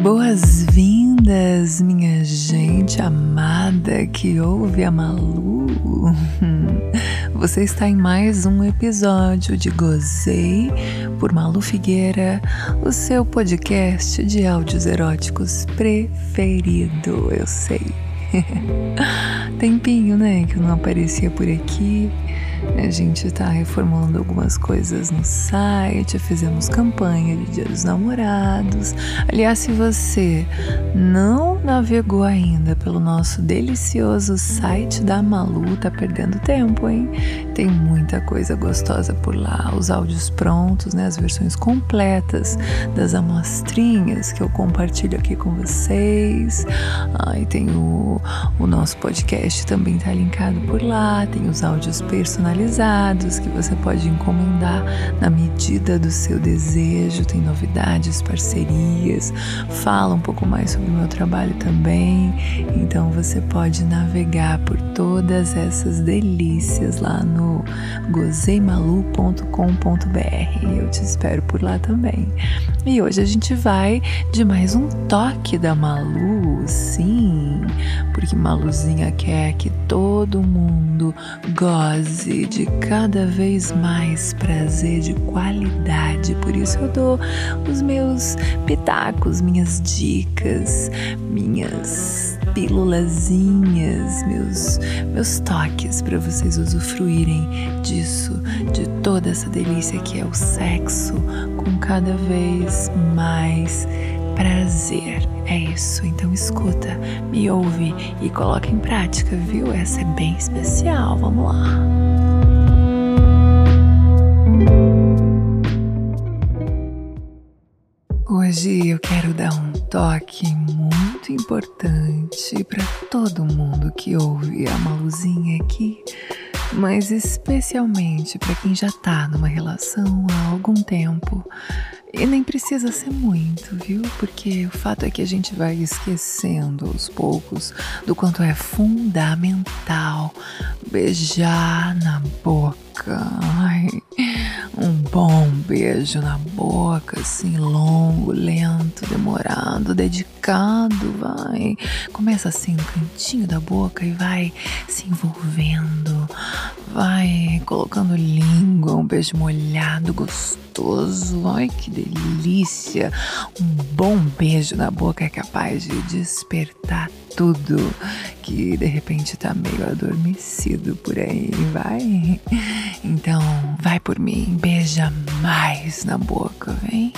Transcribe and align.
Boas-vindas, 0.00 1.80
minha 1.80 2.22
gente 2.24 3.02
amada 3.02 3.23
que 4.12 4.38
ouve 4.40 4.84
a 4.84 4.90
Malu. 4.90 5.66
Você 7.34 7.64
está 7.64 7.88
em 7.88 7.96
mais 7.96 8.44
um 8.44 8.62
episódio 8.62 9.56
de 9.56 9.70
Gozei 9.70 10.70
por 11.18 11.32
Malu 11.32 11.62
Figueira, 11.62 12.42
o 12.84 12.92
seu 12.92 13.24
podcast 13.24 14.22
de 14.22 14.46
áudios 14.46 14.84
eróticos 14.84 15.64
preferido, 15.76 17.30
eu 17.32 17.46
sei. 17.46 17.80
Tempinho, 19.58 20.18
né, 20.18 20.44
que 20.44 20.56
eu 20.56 20.62
não 20.62 20.74
aparecia 20.74 21.30
por 21.30 21.48
aqui. 21.48 22.10
A 22.76 22.90
gente 22.90 23.26
está 23.26 23.48
reformulando 23.48 24.18
algumas 24.18 24.58
coisas 24.58 25.10
no 25.10 25.24
site, 25.24 26.18
fizemos 26.18 26.68
campanha 26.68 27.36
de 27.36 27.46
Dia 27.52 27.64
dos 27.64 27.84
Namorados. 27.84 28.94
Aliás, 29.28 29.60
se 29.60 29.72
você 29.72 30.46
não 30.94 31.58
navegou 31.62 32.22
ainda 32.22 32.76
pelo 32.76 33.00
nosso 33.00 33.40
delicioso 33.40 34.36
site 34.36 35.02
da 35.02 35.22
Malu, 35.22 35.76
tá 35.76 35.90
perdendo 35.90 36.38
tempo, 36.40 36.88
hein? 36.88 37.10
Tem 37.54 37.68
muita 37.68 38.20
coisa 38.20 38.56
gostosa 38.56 39.14
por 39.14 39.36
lá, 39.36 39.72
os 39.78 39.88
áudios 39.88 40.28
prontos, 40.28 40.92
né, 40.92 41.06
as 41.06 41.16
versões 41.16 41.54
completas 41.54 42.58
das 42.96 43.14
amostrinhas 43.14 44.32
que 44.32 44.42
eu 44.42 44.48
compartilho 44.48 45.16
aqui 45.16 45.36
com 45.36 45.50
vocês. 45.50 46.66
Ah, 47.14 47.38
e 47.38 47.46
tem 47.46 47.70
o, 47.70 48.20
o 48.58 48.66
nosso 48.66 48.96
podcast 48.96 49.64
também 49.66 49.98
tá 49.98 50.12
linkado 50.12 50.58
por 50.62 50.82
lá, 50.82 51.26
tem 51.26 51.48
os 51.48 51.62
áudios 51.62 52.00
personalizados 52.02 53.38
que 53.38 53.48
você 53.50 53.76
pode 53.76 54.08
encomendar 54.08 54.82
na 55.20 55.30
medida 55.30 55.96
do 55.96 56.10
seu 56.10 56.40
desejo. 56.40 57.24
Tem 57.24 57.40
novidades, 57.40 58.20
parcerias, 58.20 59.32
fala 59.68 60.16
um 60.16 60.20
pouco 60.20 60.44
mais 60.44 60.72
sobre 60.72 60.88
o 60.88 60.92
meu 60.92 61.06
trabalho 61.06 61.54
também. 61.54 62.34
Então 62.74 63.10
você 63.12 63.40
pode 63.40 63.84
navegar 63.84 64.58
por 64.60 64.80
todas 64.92 65.56
essas 65.56 66.00
delícias 66.00 66.98
lá 66.98 67.22
no 67.22 67.43
gozeimalu.com.br. 68.10 70.78
Eu 70.78 70.90
te 70.90 71.02
espero 71.02 71.42
por 71.42 71.62
lá 71.62 71.78
também. 71.78 72.28
E 72.86 73.00
hoje 73.00 73.22
a 73.22 73.24
gente 73.24 73.54
vai 73.54 74.02
de 74.30 74.44
mais 74.44 74.74
um 74.74 74.86
toque 75.08 75.56
da 75.56 75.74
Malu, 75.74 76.62
sim, 76.66 77.62
porque 78.12 78.36
Maluzinha 78.36 79.10
quer 79.12 79.54
que 79.54 79.70
todo 79.88 80.42
mundo 80.42 81.14
goze 81.54 82.44
de 82.44 82.66
cada 82.80 83.26
vez 83.26 83.72
mais 83.72 84.34
prazer 84.34 85.00
de 85.00 85.14
qualidade. 85.14 86.34
Por 86.42 86.54
isso 86.54 86.78
eu 86.78 86.92
dou 86.92 87.18
os 87.70 87.80
meus 87.80 88.36
pitacos, 88.66 89.40
minhas 89.40 89.80
dicas, 89.80 90.90
minhas 91.30 92.33
pílulazinhas, 92.54 94.26
meus 94.26 94.78
meus 95.12 95.40
toques 95.40 96.00
para 96.02 96.18
vocês 96.18 96.56
usufruírem 96.56 97.48
disso, 97.82 98.40
de 98.72 98.88
toda 99.02 99.30
essa 99.30 99.48
delícia 99.50 100.00
que 100.00 100.20
é 100.20 100.24
o 100.24 100.34
sexo 100.34 101.14
com 101.56 101.78
cada 101.78 102.16
vez 102.16 102.90
mais 103.14 103.86
prazer. 104.34 105.22
É 105.46 105.58
isso, 105.58 106.04
então 106.06 106.32
escuta, 106.32 106.98
me 107.30 107.50
ouve 107.50 107.94
e 108.20 108.30
coloca 108.30 108.68
em 108.68 108.78
prática, 108.78 109.36
viu? 109.36 109.72
Essa 109.72 110.00
é 110.00 110.04
bem 110.04 110.34
especial. 110.36 111.18
Vamos 111.18 111.44
lá. 111.44 112.33
Hoje 118.56 118.88
eu 118.88 119.00
quero 119.00 119.34
dar 119.34 119.52
um 119.52 119.72
toque 119.72 120.46
muito 120.54 121.32
importante 121.32 122.62
para 122.62 122.84
todo 123.10 123.44
mundo 123.44 123.90
que 123.90 124.16
ouve 124.16 124.68
a 124.68 124.78
Maluzinha 124.78 125.60
aqui, 125.60 125.98
mas 126.74 127.10
especialmente 127.10 128.38
para 128.38 128.54
quem 128.54 128.72
já 128.72 128.92
tá 128.92 129.26
numa 129.26 129.48
relação 129.48 130.24
há 130.30 130.50
algum 130.52 130.74
tempo. 130.74 131.44
E 132.12 132.24
nem 132.26 132.44
precisa 132.44 132.92
ser 132.92 133.10
muito, 133.10 133.74
viu? 133.84 134.02
Porque 134.20 134.66
o 134.66 134.70
fato 134.70 135.04
é 135.04 135.10
que 135.10 135.20
a 135.20 135.26
gente 135.26 135.52
vai 135.52 135.74
esquecendo 135.74 136.86
aos 136.86 137.08
poucos 137.08 137.74
do 138.06 138.14
quanto 138.14 138.40
é 138.40 138.54
fundamental 138.54 140.32
beijar 140.92 141.96
na 141.96 142.22
boca. 142.44 143.20
Ai, 143.58 143.88
um 145.14 145.28
bom 145.28 145.48
beijo 145.68 146.20
na 146.20 146.36
boca, 146.38 147.20
assim, 147.20 147.56
longo, 147.56 148.32
lento, 148.32 149.06
demorado, 149.06 149.94
dedicado, 149.94 151.12
vai. 151.18 151.76
Começa 152.12 152.48
assim 152.48 152.72
no 152.72 152.82
cantinho 152.82 153.46
da 153.46 153.60
boca 153.60 154.04
e 154.04 154.10
vai 154.10 154.52
se 154.88 155.06
envolvendo, 155.06 156.28
vai 156.92 157.62
colocando 157.64 158.16
língua, 158.16 158.96
um 158.96 159.06
beijo 159.06 159.36
molhado, 159.36 160.12
gostoso. 160.12 161.48
Ai, 161.48 161.68
que 161.68 161.92
delícia! 161.92 163.12
Um 163.60 163.66
bom 163.94 164.16
beijo 164.36 164.74
na 164.74 164.90
boca 164.90 165.24
é 165.24 165.28
capaz 165.28 165.84
de 165.84 166.02
despertar 166.02 167.08
tudo 167.36 167.76
que 168.42 168.76
de 168.76 168.86
repente 168.86 169.36
tá 169.36 169.54
meio 169.54 169.88
adormecido 169.88 170.94
por 170.96 171.18
aí, 171.18 171.50
vai? 171.72 172.40
Então, 173.02 173.40
vai 173.84 174.00
por 174.00 174.18
mim, 174.18 174.56
beija 174.62 175.12
mais 175.42 176.06
na 176.06 176.16
boca, 176.16 176.72
vem? 176.82 177.12